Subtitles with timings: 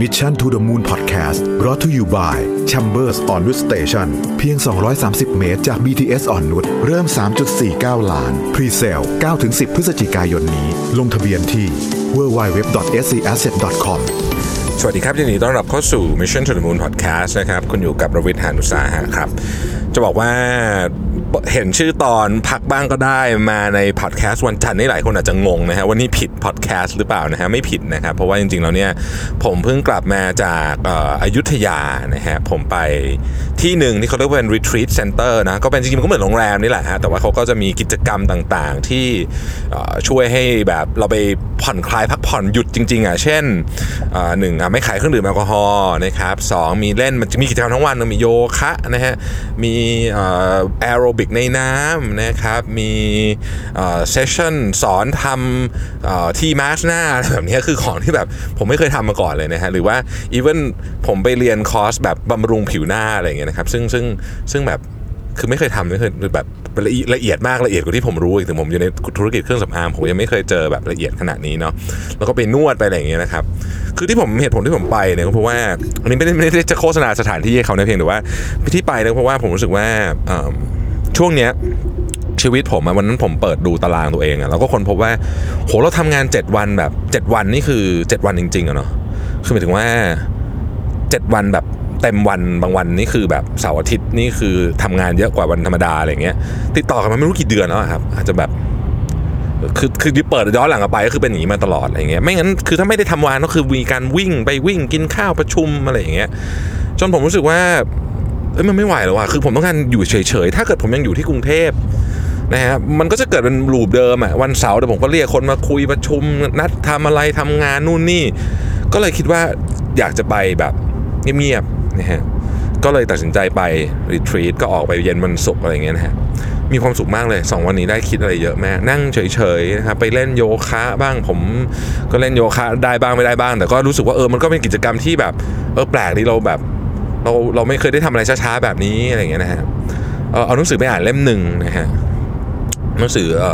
[0.00, 2.38] Mission to the Moon Podcast brought to you by
[2.70, 4.56] Chambers On-Nut Station เพียง
[4.98, 7.06] 230 เมตรจาก BTS อ่อนนุชเริ่ม
[7.58, 9.00] 3.49 ล้าน presale
[9.38, 10.68] 9-10 พฤศจิกายนนี้
[10.98, 11.66] ลงทะเบียนที่
[12.16, 14.00] www.scasset.com
[14.80, 19.28] สวัสดีครับยินดีต้อนรับเข้าสู่ Mission to the Moon Podcast นะครับ คุณอยู่กับรวิทยานุสาหะครับ
[19.94, 20.30] จะบอกว่า
[21.52, 23.20] เห็นชื่อตอนพักบ้างก็ได้
[23.50, 28.90] มาในพอดแคสต์วันจันทร์นี่หลายคนอาจจะงงนะฮะว่านี่ผิดพอดแคสต์หรือเปล่านะฮะไม่ผิดนะครับเพราะว่าจริงๆแล้วเนี่ย
[29.44, 31.80] ผมเพิ่งกลับมาจากอ่ออยุธยา
[32.14, 32.76] นะฮะผมไป
[33.62, 39.06] ที่หนึ่งที่เขาเรียกว่าเป็น retreat center นะก็เป็นจริงๆมันก็เหมือนโรงแรมนี่แหละฮะแต่ว่าเขาก็จะมีกิจกรรมต่างๆ ที่
[40.08, 41.16] ช่วยให้แบบเราไป
[41.62, 43.44] ผ่อนคลายพักผ่อนหยุดจริงๆอะเช่น
[44.38, 48.26] หนึ่งอะไม่ขายเครื่องดื่มแอลกอฮอล์นะครับสองมีเล่นมันจะมีกิจกรรมทั้งวันมีโย
[48.58, 49.14] คะนะฮะ
[49.62, 49.74] มี
[50.80, 52.92] แอโรบิกในน้ำนะครับ มี
[54.10, 58.26] sessionสอนทำที่มาสหน้าอะไรแบบนี้คือของที่แบบ
[58.58, 59.96] ผมไม่เคยทำมาก่อนเลยนะฮะหรือว่า
[60.34, 60.58] อีเวน
[61.06, 64.04] ผมไปเรียนคอร์สแบบบำรุงผิวหน้าอะไรอย่างเงี้ยนะครับซึ่งซึ่ง
[64.52, 64.80] ซึ่งแบบ
[65.38, 66.46] คือไม่เคยทำไม่เคยแบบ
[66.86, 68.86] ละเอียดละเอียดมากละเอียดกว่าที่ผมรู้อีกถึงผมอยู่ใน
[69.18, 71.72] ธุรกิจเครื่องสำอางผมยังไม่เคยเจอแบบละเอียดขนาดนี้เนาะ
[72.18, 73.44] แล้วก็ไปนวดไปอะไรอย่างเงี้ยนะครับ
[73.96, 75.56] คือที่ผมเหตุผลที่ผมไปเนี่ยก็เพราะว่า
[76.02, 78.18] อันนี้ไม่ได้ไม่ได้จะโฆษณาสถานที่ให้เขานะเพียงแต่ว่า
[78.74, 79.86] ที่ไปเนี่ยเพราะว่าผมรู้สึกว่า
[81.16, 81.50] ช่วงเนี้ย
[82.42, 85.10] ชีวิตผมอะวันนั้นผมเปิดดูตารางตัวเองอะแล้วก็คนพบว่า
[85.66, 88.88] โหเราทำงาน 7 วันแบบ 7 วันนี่คือ 7 วันจริงๆอะเนาะ
[89.44, 89.86] คือหมายถึงว่า
[90.62, 91.64] 7 วันแบบ
[92.02, 96.36] เต็มวันบางวันนี่คือแบบเสาร์อาทิตย์นี่คือทำงานเยอะกว่าวันธรรมดาอะไรเงี้ย
[96.76, 98.50] ติดต่อกันมาไม่รู้กี่เดือนแล้วครับ อาจจะแบบ
[99.78, 106.28] คือคือเปิดย้อนหลังไปก็คือเป็นอย่างนี้มาตลอดอะไรเงี้ยไม่งั้นคือถ้าไม่ได้ทำวานก็คือมีการวิ่งไปวิ่งกินข้าวประชุมอะไรอย่างเงี้ย
[106.98, 107.58] จนผมรู้สึกว่า
[108.54, 111.70] เอ้ยมันไม่ไหวแล้วอะคือผมต้องการอยู่เฉยๆ ถ้าเกิดผมยังอยู่ที่กรุงเทพ
[112.52, 116.22] นะฮะมันก็จะเกิดเป็นรูปเดิมอะวันเสาร์เดี๋ยวผมก็เรียกคนมาคุยประชุม
[116.60, 118.24] นัดทำอะไรทำงานนู่นนี่
[118.92, 119.40] ก็เลยคิดว่า
[119.98, 120.72] อยากจะไปแบบ
[121.38, 122.20] เงียบๆนะฮะ
[122.84, 123.60] ก็เลยตัดสินใจไป
[124.12, 126.14] รีทรีตก็ออกไปเย็นวันศุกร์อะไรเงี้ยนะฮะ
[126.72, 131.38] มีความสุขมากเลย 2 วันนี้ได้คิดอะไรเยอะมาก นั่งเฉยๆนะครับไปเล่นโยคะบ้างผม
[132.12, 135.32] ก็เล่นโยคะได้บ้างไม่ได้บ้าง แต่ก็รู้สึกว่าเออมันก็เป็นกิจกรรมที่แบบ
[135.74, 136.60] เออแปลกที่เราแบบ
[137.24, 139.60] เราเราไม่เคยได้ทำอะไรช้าๆแบบนี้อะไรเงี้ยนะฮะ
[140.46, 141.86] เอาหนังสือไปอ่านเล่มหนึ่งนะฮะ
[142.98, 143.50] หนังสือเอ่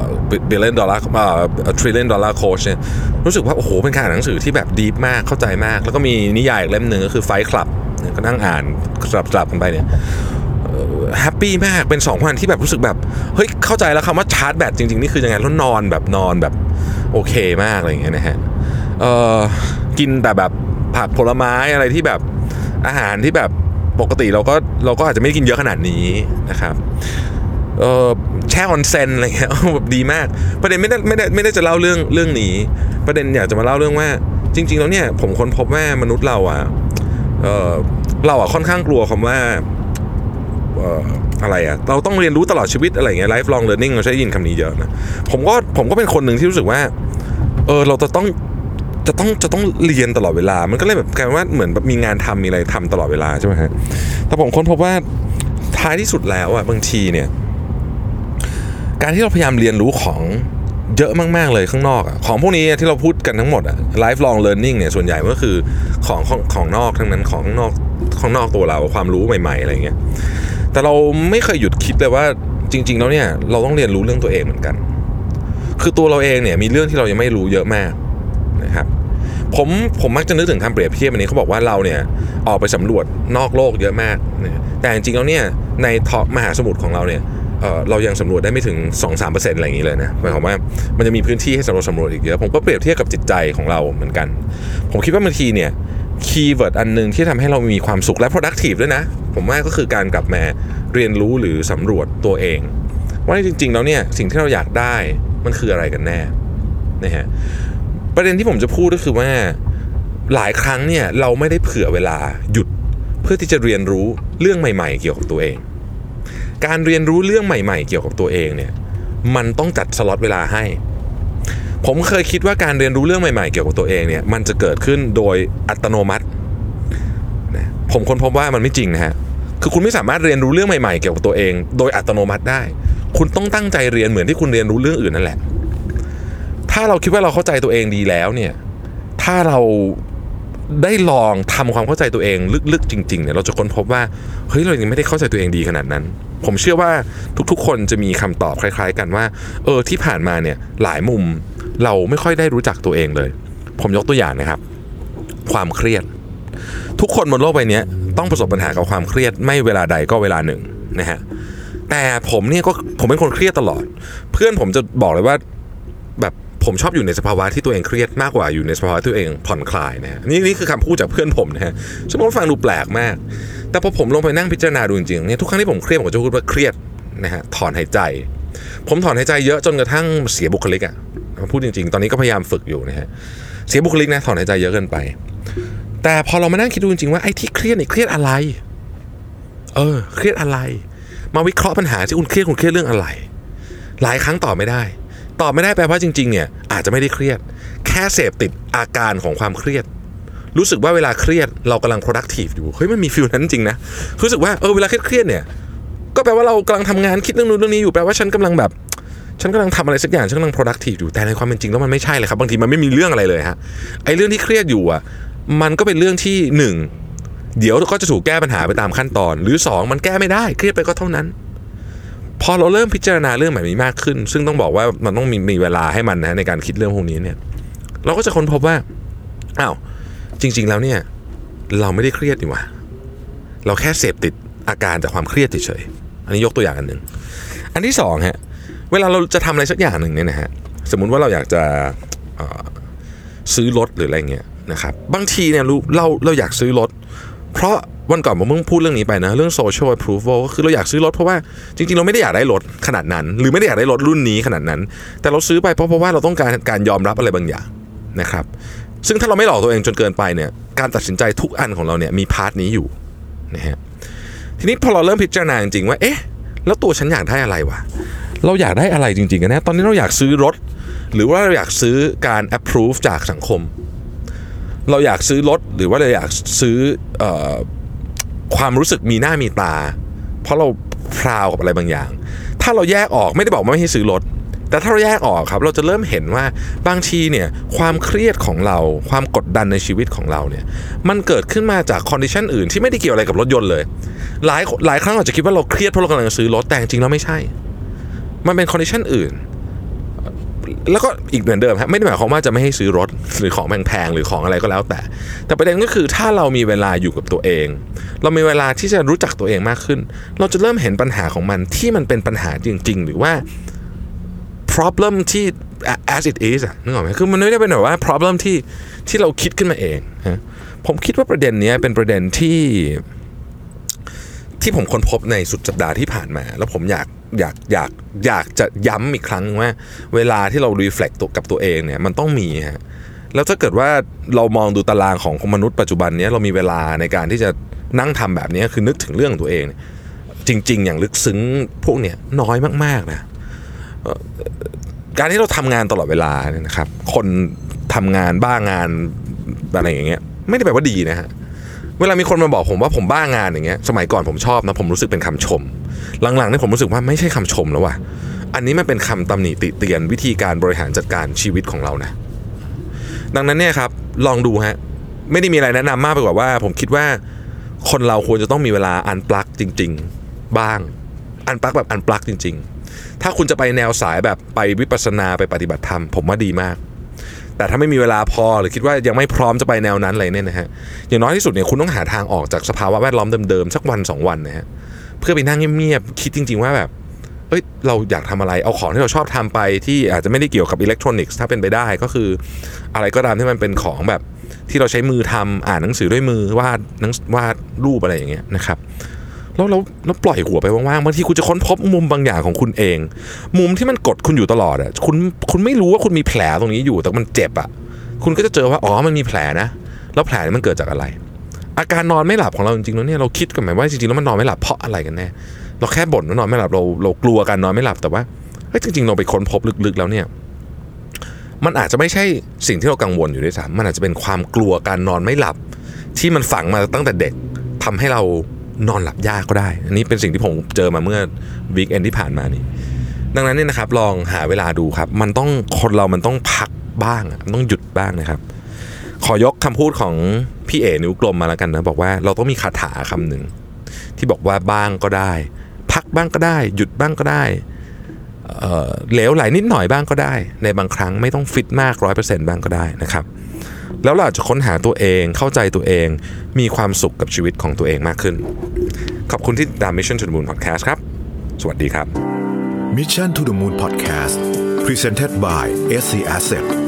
[0.00, 0.02] อ
[0.48, 1.24] Billion Dollar เอ่
[1.70, 2.78] อ Trillion Dollar Coach เนี่ย
[3.26, 7.68] รู้สึกว่า โอ้โห เป็นการอ่านหนังสือที่แบบดีมากเข้าใจมาก แล้วก็มีนิยายอีกเล่มหนึ่งก็คือ Fight Club
[8.16, 8.62] ก็นั่งอ่าน
[9.10, 9.86] สลับสลับกันไปเนี่ย
[11.20, 12.96] happy มากเป็นสองวันที่แบบรู้สึกแบบ
[13.36, 16.54] เฮ้ย เข้าใจแล้วคำว่าชาร์จแบตจริง ๆ นี่คือยังไงแล้วนอนแบบนอนแบบ
[17.12, 17.34] โอเค
[17.64, 18.36] มากอะไรอย่างเงี้ยนะฮะ
[19.00, 19.04] เอ
[19.36, 19.38] อ
[19.98, 20.52] กินแต่แบบ
[20.96, 22.20] ผักผลไม้อะไรที่แบบ
[22.86, 23.50] อาหารที่แบบ
[24.00, 26.04] ปกติเราก็เราก็อาจจะไม่กินเยอะขนาดนี้
[26.50, 26.74] นะครับ
[27.80, 28.08] เออ
[28.50, 30.26] แช่ออนเซนอะไรเงี้ยแบบดีมาก
[30.62, 32.52] ประเด็นไม่ได้ไม่ได้ไม่ได้จะเล่าเรื่องเรื่องนี้
[33.06, 34.08] ประเด็นอยากจะมาเล่าเรื่องว่า
[34.54, 36.62] จริง ๆ แล้วเนี่ยผมค้นพบว่ามนุษย์เราอะ
[37.42, 37.72] เออ
[38.26, 39.38] เราอะค่อนข้างกลัวคำว่า
[40.76, 41.02] เออ
[41.42, 44.90] อะไรอะเราต้องเรียนรู้ตลอดชีวิตอะไรเงี้ย life long learning เราใช้ยินคำนี้เยอะนะ
[45.30, 46.80] ผมก็ผมก็เป็นคนหนึ่งที่รู้สึกว่า
[47.66, 48.26] เออเราจะต้อง
[49.06, 53.70] จะต้องจะต้องเรียนตลอดเวลา มันก็เลยแบบกลายว่าเหมือนแบบมีงานทำมีอะไรทำตลอดเวลาใช่ไหมฮะ
[54.26, 54.92] แต่ผมค้นพบว่า
[55.78, 57.26] ท้ายที่สุดแล้วอะบางทีเนี่ย
[59.02, 60.22] การที่เราพยายามเรียนรู้ของ
[60.98, 65.56] เยอะมาก ๆ เลยข้างนอกอะของพวกนี้ที่เราพูดกันทั้งหมดอะ life long learning เนี่ยส่วนใหญ่ก็คือ
[66.06, 67.72] ของของของนอกทั้งนั้นของนอก
[68.20, 69.96] ของนอกตัวเราความรู้ใหม่ ๆ อะไรเงี้ย
[70.72, 70.94] แต่เรา
[71.30, 72.24] ไม่เคยหยุดคิดเลยว่า
[72.72, 74.74] จริง ๆ แล้วเนี่ยเราต้องเรียนรู้เรื่องตัวเองเหมือนกัน
[75.82, 77.90] คือตัวเราเองเนี่ยมีเรื่องที่เรายังไม่รู้เยอะมาก
[78.64, 78.86] นะครับ
[79.56, 79.68] ผม
[80.02, 82.00] ผมมักจะนึกถึงคำเปรียบเทียบอันนี้เขาบอกว่าเราเนี่ย
[82.48, 83.04] ออกไปสำรวจ
[83.36, 84.16] นอกโลกเยอะมาก
[84.80, 85.44] แต่จริงๆแล้วเนี่ย
[85.82, 87.22] ในท็อปมหาสมุทรของเราเนี่ย
[87.90, 88.76] เรายังสำรวจได้ไม่ถึง
[89.12, 90.54] 2-3%อะไรอย่างนี้เลยนะหมายความว่า
[90.96, 94.26] มันจะมีพื้นที่ให้สำรวจสำรวจอีกเยอะผมก็เปรียบเทียบกับจิตใจของเราเหมือนกัน
[94.92, 95.70] ผมคิดว่าบางทีเนี่ย
[96.26, 99.02] keyword อันหนึ่งที่ทำให้เรามีความสุขและ productive ด้วยนะ
[99.34, 100.42] ผมว่าก็คือการกลับมา
[100.94, 102.60] เรียนรู้หรือสำรวจตัวเอง
[103.26, 104.94] ว่าจริงๆแล้วเนี่ยสิ่งที่เราอยากได้
[105.44, 106.18] มันคืออะไรกันแน่
[107.04, 107.26] นะฮะ
[108.14, 109.28] ประเด็นที่ผมจะพูดก็คือว่า
[110.34, 112.18] หลายครั้งเนี่ยเราไม่ได้เผื่อเวลา
[112.52, 112.68] หยุด
[113.22, 114.06] เพื่อที่จะเรียนรู้
[114.40, 115.56] เรื่องใหม่ ๆ เกี่ยวกับตัวเอง
[116.66, 118.72] การเรียนรู้เรื่องใหม่ ๆ เกี่ยวกับตัวเองเนี่ย
[119.36, 120.64] มันต้องจัดสล็อตเวลาให้
[121.86, 125.36] ผมเคยคิดว่าการเรียนรู้เรื่องใหม่ๆ เกี่ยวกับตัวเองเนี่ยมันจะเกิดขึ้นโดย
[125.68, 126.24] อัตโนมัติ
[127.56, 129.12] นะผมค้นพบว่ามันไม่จริงนะฮะ
[129.62, 132.60] คือคุณไม่สามารถเรียนรู้เรื่องใหม่ๆ เกี่ยวกับตัวเอง โดยอัตโนมัติได้
[133.16, 135.38] คุณต้องตั้งใจเรียนเหมือนที่คุณเรียนรู้เรื่องอื่นนั่นแหละ
[136.74, 138.52] ถ้าเราคิดว่าเราเข้าใจตัวเองดีแล้วเนี่ย
[139.22, 139.58] ถ้าเรา
[140.82, 142.38] ได้ลองทำความเข้าใจตัวเอง
[142.72, 144.02] ลึกๆ จริงๆเนี่ยเราจะค้นพบว่า
[144.50, 146.04] เฮ้ยเรายังไม่ได้เข้าใจตัวเองดีขนาดนั้น
[146.44, 146.90] ผมเชื่อว่า
[147.50, 149.24] ทุกๆ คนจะมีคำตอบคล้าย ๆ กันว่า
[149.64, 151.22] เออที่ผ่านมาเนี่ยหลายมุม
[151.84, 153.30] เราไม่ค่อยได้รู้จักตัวเองเลย
[153.80, 154.60] ผมยกตัวอย่างนะครับ
[155.52, 156.04] ความเครียด
[157.00, 157.80] ทุกคนบนโลกใบนี้
[158.18, 160.60] ต้องประสบปัญหากับความเครียดไม่เวลาใดก็เวลาหนึ่ง
[160.98, 161.18] นะฮะ
[161.90, 163.84] แต่ผมเนี่ยก็ผมเป็นคนเครียดตลอด
[164.32, 165.36] เพื่อนผมจะบอกเลยว่า
[166.20, 171.72] แบบ ผมชอบอยู่ในสภาวะที่ตัวเองเครียดมากกว่าอยู่ในสภาวะตัวเองผ่อนคลายนะฮะนี่นี่คือคำพูดจากเพื่อนผมนะฮะ
[172.10, 173.14] ซึ่งผมฟังดูแปลกมาก
[173.70, 176.74] แต่พอผมลงไปนั่งพิจารณาดูจริงๆเนี่ยทุกครั้งที่ผมเครียดผมจะพูดว่าเครียด
[177.24, 177.98] นะฮะถอนหายใจ
[178.88, 180.94] ผมถอนหายใจเยอะจนกระทั่งเสียบุคลิกอะ
[181.52, 183.06] พูดจริง ๆ ตอนนี้ก็พยายามฝึกอยู่นะฮะ
[183.68, 184.96] เสียบุคลิกนะถอนหายใจเยอะเกินไป
[186.02, 188.30] แต่พอเรามานั่งคิดดูจริงๆว่าไอ้ที่เครียดเนี่ยเครียดอะไร
[189.76, 190.58] เออ เครียดอะไร
[191.34, 193.06] มาวิเคราะห์ปัญหาที่คุณเครียดคุณเครียดเรื่องอะไร
[194.02, 194.82] หลายครั้งตอบไม่ได้
[195.40, 197.38] ตอบไม่ได้แปลว่าจริง ๆ เนี่ยอาจจะไม่ได้เครียด
[197.86, 199.84] แค่เสพติดอาการของความเครียด
[200.58, 203.76] รู้สึกว่าเวลาเครียดเรากำลัง productive อยู่เฮ้ยมันมีฟิลนั้นจริงนะ
[204.22, 205.42] รู้สึกว่าเออเวลาเครียดเนี่ย
[206.16, 208.70] ก็แปลว่าเรากำลังทำงานคิดเรื่องนู้นเรื่องนี้อยู่แปลว่าฉันกำลังแบบ
[209.40, 213.56] ฉันกำลังทำอะไรสักอย่างฉันกำลัง productive อยู่แต่ในความเป็นจริงแล้วมันไม่ใช่เลยครับบางทีมันไม่มีเรื่องอะไรเลยฮะ
[214.04, 215.00] ไอ้เรื่องที่เครียดอยู่อะ
[215.62, 216.74] มันก็เป็นเรื่องที่หนึ่ง
[217.60, 221.26] เดี๋ยวก็จะถูกแก้ปัญหาไปตามขั้นตอน หรือสองมันแก้ไม่ได้เครียดไปก็เท่านั้น
[222.46, 227.36] พอเราเริ่มพิจารณาเรื่องแบบนี้มากขึ้น ซึ่งต้องบอกว่ามันต้องมีมีเวลาให้มันนะในการคิดเรื่องพวกนี้เนี่ย
[228.04, 228.76] เราก็จะค้นพบว่า
[229.60, 229.74] อ้าว
[230.40, 230.98] จริง ๆ แล้วเนี่ย
[231.80, 232.62] เราไม่ได้เครียดนี่หว่า
[233.66, 234.34] เราแค่เสพติด
[234.68, 237.00] อาการจากความเครียดเฉยๆอันนี้ยกตัวอย่างอันหนึ่ง
[237.74, 238.38] อันที่สองฮะ
[238.92, 240.48] เวลาเราจะทำอะไรสักอย่างหนึ่งเนี่ยนะฮะ
[240.90, 241.62] สมมุติว่าเราอยากจะ
[243.54, 246.90] ซื้อรถหรืออะไรเงี้ยนะครับบางทีเนี่ยรู้เราเราอยากซื้อรถ
[247.54, 247.76] เพราะ
[248.10, 251.36] วันก่อนผมเพิ่งพูดเรื่องนี้ไปนะ เรื่อง social approval ก็คือเราอยากซื้อรถเพราะว่า
[251.76, 254.80] จริงๆ เราไม่ได้อยากได้รถขนาดนั้น หรือไม่ได้อยากได้รถรุ่นนี้ขนาดนั้น
[255.20, 257.66] แต่เราซื้อไปเพราะเพราะว่าเราต้องการการยอมรับอะไรบางอย่าง
[258.20, 258.44] นะครับ
[259.06, 262.86] ซึ่งถ้าเราไม่หลอกตัวเองจนเกินไปเนี่ยการตัดสินใจทุกอันของเราเนี่ยมีพาร์ทนี้อยู่
[263.54, 263.76] นะฮะ
[264.58, 266.18] ทีนี้พอเราเริ่มพิจารณาจริงๆว่าเอ๊ะ
[266.66, 267.78] แล้วตัวฉันอยากได้อะไรวะ
[268.44, 270.54] เราอยากได้อะไรจริงๆกันแน่ตอนนี้เราอยากซื้อรถ
[271.14, 271.96] หรือว่าเราอยากซื้อ
[272.26, 273.60] การ approve จากสังคม
[274.90, 276.28] เราอยากซื้อรถหรือว่าเราอยาก
[276.60, 276.76] ซื้อ
[277.18, 277.54] เออ
[278.56, 279.74] ความรู้สึกมีหน้ามีตา
[280.42, 280.66] เพราะเรา
[281.18, 282.10] proud กับอะไรบางอย่าง
[282.62, 284.22] ถ้าเราแยกออกไม่ได้บอกว่าไม่ให้ซื้อรถ
[284.70, 286.44] แต่ถ้าเราแยกออกครับ เราจะเริ่มเห็นว่า
[286.88, 287.46] บางทีเนี่ย
[287.76, 288.78] ความเครียดของเรา
[289.10, 290.64] ความกดดันในชีวิตของเราเนี่ย
[291.08, 293.82] มันเกิดขึ้นมาจาก condition อื่นที่ไม่ได้เกี่ยวอะไรกับรถยนต์เลย
[294.46, 297.38] หลายหลายครั้งเราจะคิดว่าเราเครียดเพราะเรากำลังซื้อรถแต่จริงแล้วไม่ใช่
[298.46, 299.32] มันเป็น condition อื่น
[300.92, 303.08] แล้วก็อีกเหมือนเดิมครับไม่ได้หมายความว่าจะไม่ให้ซื้อรถ
[303.40, 305.00] หรือของแพงๆหรือของอะไรก็แล้วแต่
[305.46, 307.66] แต่ประเด็นก็คือถ้าเรามีเวลาอยู่กับตัวเอง
[308.22, 310.00] เรามีเวลาที่จะรู้จักตัวเองมากขึ้น
[310.38, 313.32] เราจะเริ่มเห็นปัญหาของมันที่มันเป็นปัญหาจริง ๆ หรือว่า
[314.72, 315.44] problem ที่
[316.16, 318.56] as it is อะนึกออกไหมคือมันไม่ได้เป็นแบบว่า problem ที่
[319.08, 320.38] ที่เราคิดขึ้นมาเองฮะ
[320.86, 322.58] ผมคิดว่าประเด็นนี้เป็นประเด็นที่
[324.62, 327.06] ที่ผมค้นพบในสุดสัปดาห์ที่ผ่านมา แล้วผมอยาก
[327.38, 327.90] อยากอยาก
[328.26, 329.70] อยากจะย้ำอีกครั้งว่า
[330.14, 332.80] เวลาที่เรา reflect ตัวกับตัวเองเนี่ยมันต้องมีฮะ
[333.34, 333.88] แล้วถ้าเกิดว่า
[334.36, 337.48] เรามองดูตารางของมนุษย์ปัจจุบันเนี้ยเรามีเวลาในการที่จะ
[338.00, 339.64] นั่งทำแบบนี้คือนึกถึงเรื่องของตัวเอง
[340.48, 341.38] จริง ๆ อย่างลึกซึ้ง
[341.84, 343.20] พวกเนี้ยน้อยมากๆนะ
[345.18, 347.26] การที่เราทำงานตลอดเวลาเนี่ยนะครับ คน
[347.94, 348.88] ทำงานบ้างาน
[349.76, 351.28] อะไรอย่างเงี้ยไม่ได้แปลว่าดีนะฮะ
[352.00, 355.62] เวลามีคนมาบอกผมว่าผมบ้างานอย่างเงี้ยสมัยก่อนผมชอบนะผมรู้สึกเป็นคำชม
[356.22, 357.94] หลังๆเนี่ยผมรู้สึกว่าไม่ใช่คำชมแล้วว่ะ
[358.54, 362.10] อันนี้มันเป็นคำตำหนิติเตียนวิธีการบริหารจัดการชีวิตของเรานะ
[363.34, 363.90] ดังนั้นเนี่ยครับ
[364.26, 364.76] ลองดูฮะ
[365.32, 367.06] ไม่ได้มีอะไรแนะนำมากไปกว่าว่า ผมคิดว่า
[367.90, 369.92] คนเราควรจะต้องมีเวลาอันปลักจริง
[370.24, 370.78] ๆ บ้าง
[371.48, 372.56] อันปลักแบบอันปลักจริง
[372.88, 376.76] ๆ ถ้าคุณจะไปแนวสายแบบไปวิปัสสนาไปปฏิบัติธรรมผมว่าดีมาก
[377.56, 380.68] แต่ถ้าไม่มีเวลาพอหรือคิดว่ายังไม่พร้อมจะไปแนวนั้นเลยเนี่ยนะฮะ
[381.08, 384.66] อย่างน้อยที่สุดเนี่ยคุณต้องหาทางออกจากสภาวะแวดล้อมเดิมๆสักวันสองวันนะฮะ
[385.20, 386.90] เพื่อไปนั่งเงียบๆคิดจริง ๆ ว่าแบบ
[387.48, 392.28] เอ้ยเราอยากทำอะไรเอาของที่เราชอบทำไปที่อาจจะไม่ได้เกี่ยวกับอิเล็กทรอนิกส์ถ้าเป็นไปได้ก็คือ
[392.94, 394.20] อะไรก็ตามที่มันเป็นของแบบ
[394.70, 398.78] ที่เราใช้มือทำอ่านหนังสือด้วยมือวาดหนังวาดรูปอะไรอย่างเงี้ยนะครับ
[399.56, 402.98] แล้วเราเราปล่อยหัวไปว่างๆบางทีคุณจะค้นพบมุมบางอย่างของคุณเอง
[403.58, 405.16] มุมที่มันกดคุณอยู่ตลอดอะคุณ
[405.50, 407.68] คุณไม่รู้ว่าคุณมีแผลตรงนี้อยู่แต่มันเจ็บอะ
[408.24, 409.68] คุณก็จะเจอว่าอ๋อมันมีแผลนะ
[410.14, 411.04] แล้วแผลนี้มันเกิดจากอะไร
[411.78, 415.28] อาการนอนไม่หลับของเราจริงๆแล้วเนี่ยเราคิดกันไหมว่าจริงๆแล้วมันนอนไม่หลับเพราะอะไรกันแน่
[415.80, 418.22] เราแค่บ่นว่านอนไม่หลับเราเรากลัวการนอนไม่หลับแต่ว่า
[418.70, 420.24] เฮ้ยจริงๆเราไปค้นพบลึกๆแล้วเนี่ย
[421.64, 422.24] มันอาจจะไม่ใช่
[422.68, 425.56] สิ่งที่เรากังวลอยู่ด้วยซ้ำมันอาจจะเป็นความกลัวการนอนไม่หลับ
[426.18, 427.32] ที่มันฝังมาตั้งแต่เด็ก
[427.84, 428.22] ทำให้เรา
[428.88, 431.18] นอนหลับยากก็ได้ อันนี้เป็นสิ่งที่ผมเจอมาเมื่อ
[431.76, 432.62] วีคเอนที่ผ่านมานี่
[433.36, 435.50] ดังนั้นเนี่ยนะครับลองหาเวลาดูครับ มันต้อง
[435.80, 436.70] คนเรามันต้องพัก
[437.04, 438.40] บ้างมันต้องหยุดบ้างนะครับ
[439.24, 440.14] ขอยกคำพูดของ
[440.68, 443.42] พี่เอ๋นิ้วกลมมาแล้วกันนะบอกว่าเราต้องมีคาถาคำหนึ่ง
[444.16, 445.32] ที่บอกว่าบ้างก็ได้
[445.92, 447.42] พักบ้างก็ได้ หยุดบ้างก็ได้
[448.60, 453.24] เอ่อเหลวไหลนิดหน่อยบ้างก็ได้ ในบางครั้งไม่ต้องฟิตมากร้อยเปอร์เซ็นต์บ้างก็ได้นะครับ
[454.04, 456.08] แล้วเราจจะค้นหาตัวเองเข้าใจตัวเอง
[456.58, 458.34] มีความสุขกับชีวิตของตัวเองมากขึ้น
[459.30, 460.98] ขอบคุณที่ติดตาม Mission to the Moon Podcast ครับ
[461.62, 462.06] สวัสดีครับ
[462.96, 464.38] Mission to the Moon Podcast
[464.86, 465.64] Presented by
[466.02, 466.83] SC Asset